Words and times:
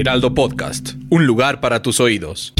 Heraldo 0.00 0.32
Podcast, 0.32 0.92
un 1.10 1.26
lugar 1.26 1.60
para 1.60 1.82
tus 1.82 2.00
oídos. 2.00 2.54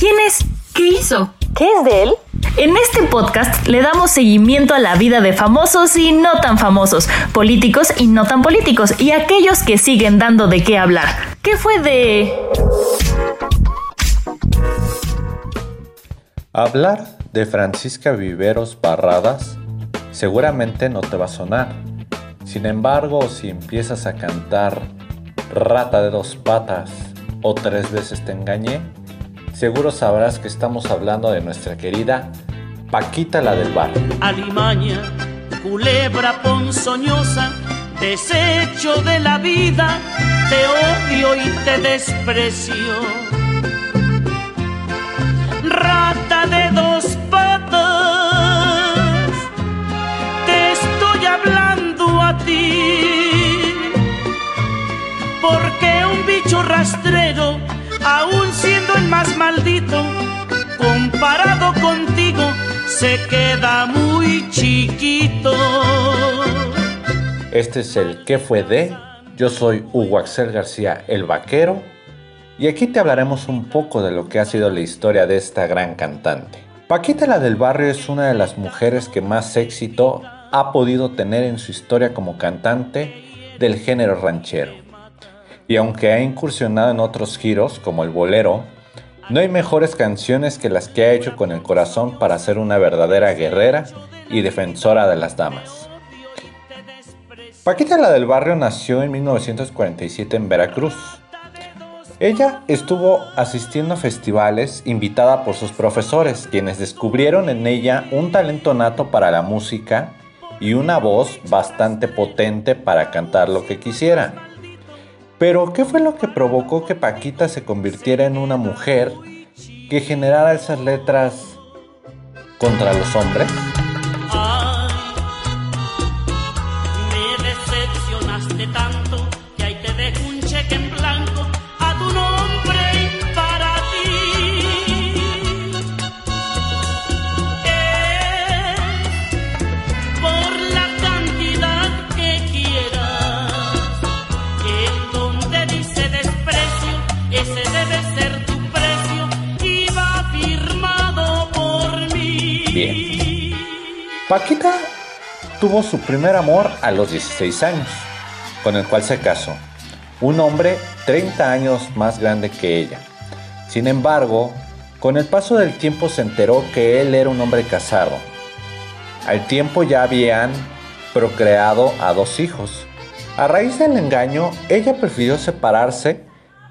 ¿Quién 0.00 0.16
es? 0.26 0.38
¿Qué 0.74 0.88
hizo? 0.88 1.32
¿Qué 1.54 1.68
es 1.78 1.84
de 1.84 2.02
él? 2.02 2.10
En 2.56 2.76
este 2.76 3.04
podcast 3.04 3.68
le 3.68 3.80
damos 3.80 4.10
seguimiento 4.10 4.74
a 4.74 4.80
la 4.80 4.96
vida 4.96 5.20
de 5.20 5.32
famosos 5.32 5.94
y 5.94 6.10
no 6.10 6.40
tan 6.40 6.58
famosos, 6.58 7.08
políticos 7.32 7.92
y 7.96 8.08
no 8.08 8.26
tan 8.26 8.42
políticos, 8.42 9.00
y 9.00 9.12
aquellos 9.12 9.62
que 9.62 9.78
siguen 9.78 10.18
dando 10.18 10.48
de 10.48 10.64
qué 10.64 10.76
hablar. 10.76 11.06
¿Qué 11.42 11.56
fue 11.56 11.78
de...? 11.78 12.32
Hablar 16.52 17.16
de 17.32 17.46
Francisca 17.46 18.10
Viveros 18.10 18.76
Barradas 18.80 19.56
seguramente 20.10 20.88
no 20.88 21.00
te 21.00 21.16
va 21.16 21.26
a 21.26 21.28
sonar. 21.28 21.76
Sin 22.48 22.64
embargo, 22.64 23.28
si 23.28 23.50
empiezas 23.50 24.06
a 24.06 24.14
cantar 24.14 24.80
Rata 25.52 26.00
de 26.00 26.08
dos 26.08 26.34
patas 26.34 26.90
o 27.42 27.54
tres 27.54 27.92
veces 27.92 28.24
te 28.24 28.32
engañé, 28.32 28.80
seguro 29.52 29.90
sabrás 29.90 30.38
que 30.38 30.48
estamos 30.48 30.90
hablando 30.90 31.30
de 31.30 31.42
nuestra 31.42 31.76
querida 31.76 32.32
Paquita 32.90 33.42
la 33.42 33.54
del 33.54 33.70
barrio. 33.74 34.00
alimaña, 34.22 35.02
culebra 35.62 36.40
ponzoñosa, 36.42 37.52
desecho 38.00 39.02
de 39.02 39.20
la 39.20 39.36
vida, 39.36 39.98
te 40.48 40.66
odio 40.66 41.36
y 41.36 41.50
te 41.66 41.78
desprecio. 41.82 42.74
Rata 45.64 46.46
de 46.46 46.70
dos 46.70 46.87
maldito, 59.36 60.02
comparado 60.76 61.72
contigo, 61.80 62.42
se 62.86 63.18
queda 63.30 63.86
muy 63.86 64.48
chiquito. 64.50 65.52
Este 67.52 67.80
es 67.80 67.96
el 67.96 68.24
¿Qué 68.24 68.38
fue 68.38 68.62
de? 68.62 68.94
Yo 69.36 69.48
soy 69.48 69.84
Hugo 69.92 70.18
Axel 70.18 70.52
García, 70.52 71.04
el 71.06 71.24
vaquero, 71.24 71.82
y 72.58 72.66
aquí 72.66 72.88
te 72.88 72.98
hablaremos 72.98 73.48
un 73.48 73.66
poco 73.66 74.02
de 74.02 74.10
lo 74.10 74.28
que 74.28 74.40
ha 74.40 74.44
sido 74.44 74.68
la 74.70 74.80
historia 74.80 75.26
de 75.26 75.36
esta 75.36 75.66
gran 75.66 75.94
cantante. 75.94 76.58
Paquita 76.88 77.26
la 77.26 77.38
del 77.38 77.56
barrio 77.56 77.88
es 77.88 78.08
una 78.08 78.26
de 78.28 78.34
las 78.34 78.58
mujeres 78.58 79.08
que 79.08 79.20
más 79.20 79.56
éxito 79.56 80.22
ha 80.50 80.72
podido 80.72 81.12
tener 81.12 81.44
en 81.44 81.58
su 81.58 81.70
historia 81.70 82.12
como 82.12 82.36
cantante 82.36 83.24
del 83.58 83.76
género 83.76 84.20
ranchero. 84.20 84.87
Y 85.68 85.76
aunque 85.76 86.10
ha 86.12 86.20
incursionado 86.20 86.90
en 86.90 86.98
otros 86.98 87.36
giros 87.36 87.78
como 87.78 88.02
el 88.02 88.08
bolero, 88.08 88.64
no 89.28 89.40
hay 89.40 89.48
mejores 89.48 89.94
canciones 89.94 90.58
que 90.58 90.70
las 90.70 90.88
que 90.88 91.04
ha 91.04 91.12
hecho 91.12 91.36
con 91.36 91.52
el 91.52 91.62
corazón 91.62 92.18
para 92.18 92.38
ser 92.38 92.56
una 92.56 92.78
verdadera 92.78 93.34
guerrera 93.34 93.84
y 94.30 94.40
defensora 94.40 95.06
de 95.06 95.16
las 95.16 95.36
damas. 95.36 95.90
Paquita 97.64 97.98
la 97.98 98.10
del 98.10 98.24
barrio 98.24 98.56
nació 98.56 99.02
en 99.02 99.12
1947 99.12 100.36
en 100.36 100.48
Veracruz. 100.48 100.94
Ella 102.18 102.62
estuvo 102.66 103.20
asistiendo 103.36 103.92
a 103.92 103.98
festivales 103.98 104.82
invitada 104.86 105.44
por 105.44 105.54
sus 105.54 105.70
profesores, 105.72 106.48
quienes 106.50 106.78
descubrieron 106.78 107.50
en 107.50 107.66
ella 107.66 108.06
un 108.10 108.32
talento 108.32 108.72
nato 108.72 109.10
para 109.10 109.30
la 109.30 109.42
música 109.42 110.14
y 110.60 110.72
una 110.72 110.96
voz 110.96 111.38
bastante 111.50 112.08
potente 112.08 112.74
para 112.74 113.10
cantar 113.10 113.50
lo 113.50 113.66
que 113.66 113.78
quisiera. 113.78 114.47
Pero, 115.38 115.72
¿qué 115.72 115.84
fue 115.84 116.00
lo 116.00 116.16
que 116.16 116.26
provocó 116.26 116.84
que 116.84 116.96
Paquita 116.96 117.48
se 117.48 117.64
convirtiera 117.64 118.26
en 118.26 118.36
una 118.36 118.56
mujer 118.56 119.12
que 119.88 120.00
generara 120.00 120.52
esas 120.52 120.80
letras 120.80 121.56
contra 122.58 122.92
los 122.92 123.14
hombres? 123.14 123.48
Ay, 124.30 124.92
me 127.12 127.44
decepcionaste 127.44 128.66
tanto 128.66 129.28
que 129.56 129.62
ahí 129.62 129.80
te 129.80 129.92
dejo 129.92 130.28
un 130.28 130.40
cheque 130.40 130.74
en 130.74 130.90
blanco 130.90 131.57
Paquita 154.28 154.74
tuvo 155.58 155.82
su 155.82 155.98
primer 156.00 156.36
amor 156.36 156.70
a 156.82 156.90
los 156.90 157.12
16 157.12 157.62
años, 157.62 157.88
con 158.62 158.76
el 158.76 158.84
cual 158.84 159.02
se 159.02 159.18
casó. 159.18 159.56
Un 160.20 160.38
hombre 160.38 160.76
30 161.06 161.50
años 161.50 161.88
más 161.96 162.18
grande 162.18 162.50
que 162.50 162.76
ella. 162.76 162.98
Sin 163.70 163.86
embargo, 163.86 164.52
con 165.00 165.16
el 165.16 165.24
paso 165.24 165.56
del 165.56 165.78
tiempo 165.78 166.10
se 166.10 166.20
enteró 166.20 166.62
que 166.74 167.00
él 167.00 167.14
era 167.14 167.30
un 167.30 167.40
hombre 167.40 167.62
casado. 167.62 168.18
Al 169.26 169.46
tiempo 169.46 169.82
ya 169.82 170.02
habían 170.02 170.50
procreado 171.14 171.94
a 171.98 172.12
dos 172.12 172.38
hijos. 172.38 172.86
A 173.38 173.48
raíz 173.48 173.78
del 173.78 173.96
engaño, 173.96 174.50
ella 174.68 175.00
prefirió 175.00 175.38
separarse 175.38 176.26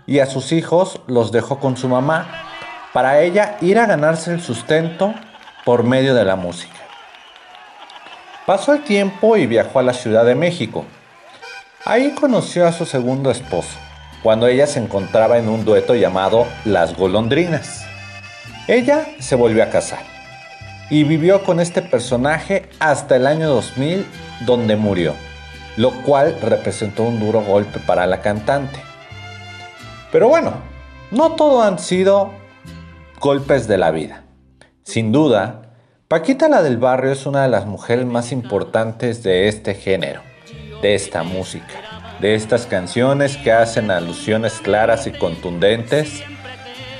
y 0.05 0.19
a 0.19 0.27
sus 0.27 0.51
hijos 0.51 1.01
los 1.07 1.31
dejó 1.31 1.59
con 1.59 1.75
su 1.75 1.89
mamá 1.89 2.27
para 2.93 3.19
ella 3.21 3.57
ir 3.61 3.79
a 3.79 3.87
ganarse 3.87 4.31
el 4.31 4.41
sustento 4.41 5.15
por 5.65 5.81
medio 5.81 6.13
de 6.13 6.23
la 6.23 6.35
música. 6.35 6.76
Pasó 8.47 8.71
el 8.71 8.85
tiempo 8.85 9.35
y 9.35 9.45
viajó 9.45 9.79
a 9.79 9.83
la 9.83 9.93
Ciudad 9.93 10.23
de 10.23 10.33
México. 10.33 10.85
Ahí 11.83 12.11
conoció 12.11 12.65
a 12.65 12.71
su 12.71 12.85
segundo 12.85 13.29
esposo, 13.29 13.77
cuando 14.23 14.47
ella 14.47 14.67
se 14.67 14.79
encontraba 14.79 15.37
en 15.37 15.49
un 15.49 15.65
dueto 15.65 15.95
llamado 15.95 16.47
Las 16.63 16.95
Golondrinas. 16.95 17.85
Ella 18.69 19.05
se 19.19 19.35
volvió 19.35 19.63
a 19.63 19.69
casar 19.69 19.99
y 20.89 21.03
vivió 21.03 21.43
con 21.43 21.59
este 21.59 21.81
personaje 21.81 22.69
hasta 22.79 23.17
el 23.17 23.27
año 23.27 23.49
2000, 23.49 24.05
donde 24.45 24.77
murió, 24.77 25.13
lo 25.75 25.91
cual 26.03 26.37
representó 26.41 27.03
un 27.03 27.19
duro 27.19 27.41
golpe 27.41 27.79
para 27.79 28.07
la 28.07 28.21
cantante. 28.21 28.79
Pero 30.09 30.29
bueno, 30.29 30.53
no 31.11 31.33
todo 31.33 31.63
han 31.63 31.79
sido 31.79 32.31
golpes 33.19 33.67
de 33.67 33.77
la 33.77 33.91
vida. 33.91 34.23
Sin 34.85 35.11
duda, 35.11 35.66
Paquita 36.07 36.47
la 36.47 36.63
del 36.63 36.77
barrio 36.77 37.11
es 37.11 37.25
una 37.25 37.43
de 37.43 37.49
las 37.49 37.65
mujeres 37.65 38.05
más 38.05 38.31
importantes 38.31 39.23
de 39.23 39.49
este 39.49 39.73
género, 39.73 40.21
de 40.81 40.95
esta 40.95 41.23
música, 41.23 41.81
de 42.21 42.33
estas 42.33 42.65
canciones 42.65 43.35
que 43.35 43.51
hacen 43.51 43.91
alusiones 43.91 44.61
claras 44.61 45.05
y 45.05 45.11
contundentes, 45.11 46.23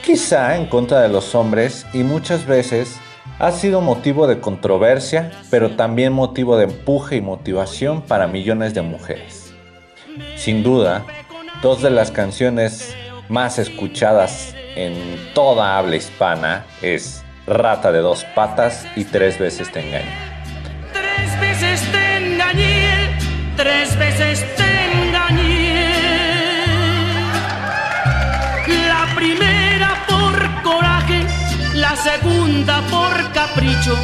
quizá 0.06 0.58
en 0.58 0.66
contra 0.66 1.00
de 1.00 1.08
los 1.08 1.36
hombres 1.36 1.86
y 1.94 2.00
muchas 2.00 2.46
veces 2.46 2.98
ha 3.40 3.54
sido 3.54 3.80
motivo 3.80 4.28
de 4.28 4.42
controversia, 4.42 5.32
pero 5.50 5.78
también 5.78 6.12
motivo 6.12 6.58
de 6.58 6.66
empuje 6.66 7.16
y 7.16 7.22
motivación 7.22 8.02
para 8.02 8.28
millones 8.28 8.74
de 8.74 8.82
mujeres. 8.82 9.54
Sin 10.36 10.64
duda, 10.64 11.06
dos 11.62 11.82
de 11.82 11.92
las 11.92 12.12
canciones 12.12 12.94
más 13.30 13.58
escuchadas 13.58 14.54
en 14.76 14.94
toda 15.34 15.78
habla 15.78 15.96
hispana 15.96 16.66
es 16.82 17.24
Rata 17.48 17.94
de 17.94 18.00
dos 18.00 18.26
patas 18.36 18.86
y 18.98 19.06
Tres 19.06 19.40
veces 19.40 19.72
te 19.72 19.80
engaño. 19.80 20.12
Tres 20.92 21.40
veces 21.40 21.92
te 21.94 22.18
engañé, 22.18 23.18
tres 23.56 23.98
veces 23.98 24.46
te 24.58 25.08
engañé. 25.08 25.94
La 28.90 29.16
primera 29.16 30.06
por 30.10 30.62
coraje, 30.62 31.26
la 31.74 31.96
segunda 31.96 32.82
por 32.92 33.32
capricho, 33.32 33.96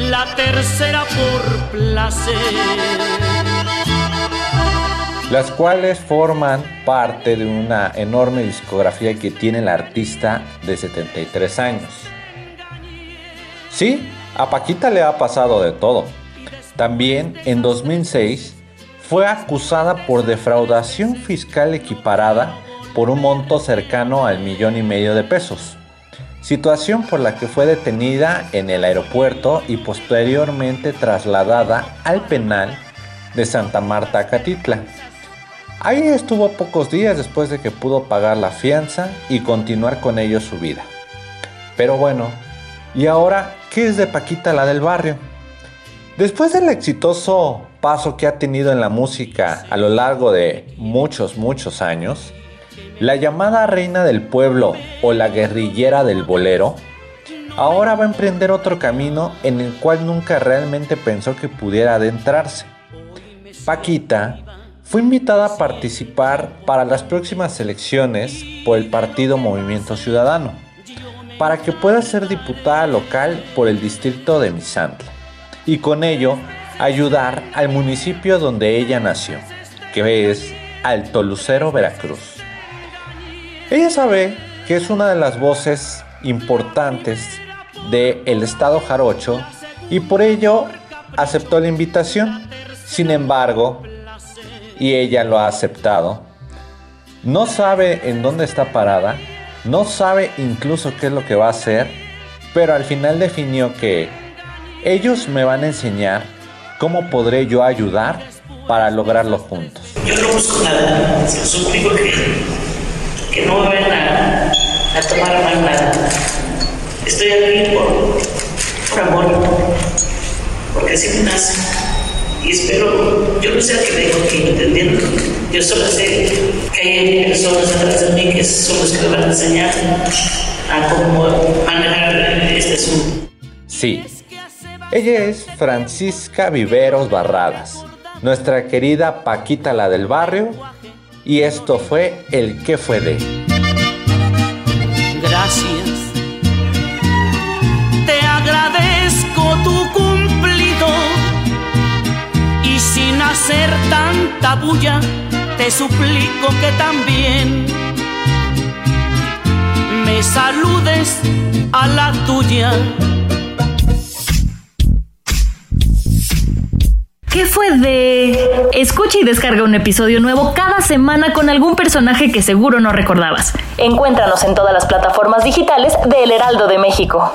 la 0.00 0.26
tercera 0.34 1.04
por 1.04 1.78
placer. 1.78 2.34
Las 5.30 5.52
cuales 5.52 6.00
forman 6.00 6.64
parte 6.84 7.36
de 7.36 7.46
una 7.46 7.92
enorme 7.94 8.42
discografía 8.42 9.14
que 9.14 9.30
tiene 9.30 9.60
el 9.60 9.68
artista 9.68 10.42
de 10.66 10.76
73 10.76 11.58
años. 11.60 12.07
Sí, 13.78 14.10
a 14.36 14.50
Paquita 14.50 14.90
le 14.90 15.02
ha 15.02 15.18
pasado 15.18 15.62
de 15.62 15.70
todo. 15.70 16.04
También 16.74 17.34
en 17.44 17.62
2006 17.62 18.56
fue 19.00 19.24
acusada 19.26 20.04
por 20.06 20.26
defraudación 20.26 21.14
fiscal 21.14 21.74
equiparada 21.74 22.56
por 22.92 23.08
un 23.08 23.20
monto 23.20 23.60
cercano 23.60 24.26
al 24.26 24.40
millón 24.40 24.76
y 24.76 24.82
medio 24.82 25.14
de 25.14 25.22
pesos 25.22 25.78
situación 26.48 27.02
por 27.02 27.20
la 27.20 27.34
que 27.34 27.46
fue 27.46 27.66
detenida 27.66 28.48
en 28.52 28.70
el 28.70 28.82
aeropuerto 28.84 29.62
y 29.68 29.76
posteriormente 29.76 30.94
trasladada 30.94 31.98
al 32.04 32.22
penal 32.22 32.74
de 33.34 33.44
Santa 33.44 33.82
Marta, 33.82 34.26
Catitla. 34.28 34.78
Ahí 35.80 36.00
estuvo 36.00 36.48
pocos 36.52 36.90
días 36.90 37.18
después 37.18 37.50
de 37.50 37.60
que 37.60 37.70
pudo 37.70 38.04
pagar 38.04 38.38
la 38.38 38.50
fianza 38.50 39.10
y 39.28 39.40
continuar 39.40 40.00
con 40.00 40.18
ello 40.18 40.40
su 40.40 40.58
vida. 40.58 40.82
Pero 41.76 41.98
bueno, 41.98 42.30
¿y 42.94 43.06
ahora 43.06 43.54
qué 43.70 43.86
es 43.86 43.96
de 43.96 44.06
Paquita 44.06 44.52
la 44.52 44.66
del 44.66 44.80
barrio? 44.80 45.16
Después 46.16 46.52
del 46.52 46.68
exitoso 46.68 47.62
paso 47.80 48.16
que 48.16 48.26
ha 48.26 48.38
tenido 48.38 48.72
en 48.72 48.80
la 48.80 48.88
música 48.88 49.64
a 49.70 49.76
lo 49.76 49.88
largo 49.88 50.32
de 50.32 50.74
muchos, 50.76 51.36
muchos 51.36 51.80
años, 51.80 52.32
la 53.00 53.16
llamada 53.16 53.66
reina 53.66 54.04
del 54.04 54.22
pueblo 54.22 54.74
o 55.02 55.12
la 55.12 55.28
guerrillera 55.28 56.02
del 56.02 56.24
bolero 56.24 56.74
ahora 57.56 57.94
va 57.96 58.04
a 58.04 58.08
emprender 58.08 58.50
otro 58.50 58.78
camino 58.78 59.32
en 59.42 59.60
el 59.60 59.74
cual 59.74 60.06
nunca 60.06 60.38
realmente 60.38 60.96
pensó 60.96 61.34
que 61.36 61.48
pudiera 61.48 61.96
adentrarse. 61.96 62.66
Paquita 63.64 64.40
fue 64.82 65.00
invitada 65.02 65.46
a 65.46 65.56
participar 65.58 66.48
para 66.64 66.84
las 66.84 67.02
próximas 67.02 67.58
elecciones 67.60 68.44
por 68.64 68.78
el 68.78 68.88
partido 68.90 69.36
Movimiento 69.36 69.96
Ciudadano, 69.96 70.52
para 71.38 71.58
que 71.58 71.72
pueda 71.72 72.02
ser 72.02 72.28
diputada 72.28 72.86
local 72.86 73.42
por 73.54 73.68
el 73.68 73.80
distrito 73.80 74.40
de 74.40 74.50
Misantla 74.50 75.10
y 75.64 75.78
con 75.78 76.02
ello 76.02 76.36
ayudar 76.78 77.42
al 77.54 77.68
municipio 77.68 78.38
donde 78.38 78.76
ella 78.78 79.00
nació, 79.00 79.38
que 79.92 80.30
es 80.30 80.52
Alto 80.82 81.22
Lucero, 81.22 81.72
Veracruz. 81.72 82.36
Ella 83.70 83.90
sabe 83.90 84.36
que 84.66 84.76
es 84.76 84.90
una 84.90 85.08
de 85.08 85.16
las 85.16 85.38
voces 85.38 86.04
importantes 86.22 87.38
del 87.90 88.22
el 88.26 88.42
estado 88.42 88.80
jarocho 88.80 89.40
y 89.90 90.00
por 90.00 90.22
ello 90.22 90.66
aceptó 91.16 91.60
la 91.60 91.68
invitación. 91.68 92.48
Sin 92.86 93.10
embargo, 93.10 93.82
y 94.78 94.94
ella 94.94 95.24
lo 95.24 95.38
ha 95.38 95.48
aceptado, 95.48 96.22
no 97.22 97.46
sabe 97.46 98.08
en 98.08 98.22
dónde 98.22 98.44
está 98.44 98.72
parada, 98.72 99.16
no 99.64 99.84
sabe 99.84 100.30
incluso 100.38 100.92
qué 100.98 101.06
es 101.06 101.12
lo 101.12 101.26
que 101.26 101.34
va 101.34 101.46
a 101.46 101.50
hacer, 101.50 101.88
pero 102.54 102.74
al 102.74 102.84
final 102.84 103.18
definió 103.18 103.74
que 103.74 104.08
ellos 104.84 105.28
me 105.28 105.44
van 105.44 105.64
a 105.64 105.68
enseñar 105.68 106.24
cómo 106.78 107.10
podré 107.10 107.46
yo 107.46 107.62
ayudar 107.62 108.20
para 108.66 108.90
lograrlo 108.90 109.38
juntos. 109.38 109.82
Yo 110.06 110.16
no 110.16 110.28
busco 110.28 110.62
nada, 110.62 111.26
que 111.26 113.34
que 113.34 113.46
no 113.46 113.60
me 113.60 113.68
vayan 113.68 113.92
a, 113.92 114.50
a 114.50 115.00
tomar 115.08 115.44
mal 115.44 115.62
nada. 115.62 115.92
Estoy 117.04 117.32
aquí 117.32 117.74
por, 117.74 118.18
por 118.90 119.00
amor, 119.00 119.26
porque 120.74 120.94
así 120.94 121.18
me 121.18 121.24
nace. 121.24 121.54
Y 122.44 122.52
espero, 122.52 123.40
yo 123.40 123.54
no 123.54 123.60
sé 123.60 123.74
a 123.74 123.84
qué 123.84 123.92
vengo 123.92 124.24
aquí, 124.24 124.48
entendiendo. 124.48 125.00
Yo 125.52 125.62
solo 125.62 125.86
sé 125.86 126.30
que 126.74 126.80
hay 126.80 127.24
personas 127.24 127.74
atrás 127.74 128.00
de 128.06 128.12
mí 128.12 128.32
que 128.32 128.44
son 128.44 128.78
los 128.80 128.92
que 128.92 129.08
me 129.08 129.16
van 129.16 129.22
a 129.22 129.26
enseñar 129.28 129.70
a 130.70 130.88
cómo 130.88 131.26
manejar 131.64 132.52
este 132.54 132.74
asunto. 132.74 133.30
Sí, 133.66 134.04
ella 134.92 135.24
es 135.24 135.46
Francisca 135.56 136.50
Viveros 136.50 137.08
Barradas, 137.08 137.82
nuestra 138.20 138.66
querida 138.66 139.24
Paquita 139.24 139.72
la 139.72 139.88
del 139.88 140.06
barrio 140.06 140.50
y 141.24 141.40
esto 141.40 141.78
fue 141.78 142.26
el 142.30 142.62
que 142.62 142.76
fue 142.76 143.00
de. 143.00 143.16
Gracias. 145.22 145.88
Te 148.04 148.20
agradezco 148.20 149.56
tu 149.64 149.92
cumplido 149.92 150.88
y 152.64 152.78
sin 152.78 153.22
hacer 153.22 153.70
tanta 153.88 154.54
bulla 154.56 155.00
te 155.58 155.72
suplico 155.72 156.48
que 156.60 156.70
también 156.78 157.66
me 160.04 160.22
saludes 160.22 161.20
a 161.72 161.88
la 161.88 162.12
tuya. 162.26 162.72
¿Qué 167.28 167.44
fue 167.44 167.76
de...? 167.76 168.68
Escucha 168.72 169.18
y 169.20 169.24
descarga 169.24 169.64
un 169.64 169.74
episodio 169.74 170.20
nuevo 170.20 170.54
cada 170.54 170.80
semana 170.80 171.32
con 171.32 171.50
algún 171.50 171.74
personaje 171.74 172.30
que 172.30 172.40
seguro 172.40 172.80
no 172.80 172.92
recordabas. 172.92 173.52
Encuéntranos 173.78 174.44
en 174.44 174.54
todas 174.54 174.72
las 174.72 174.86
plataformas 174.86 175.42
digitales 175.42 175.92
de 176.06 176.22
El 176.22 176.30
Heraldo 176.30 176.68
de 176.68 176.78
México. 176.78 177.34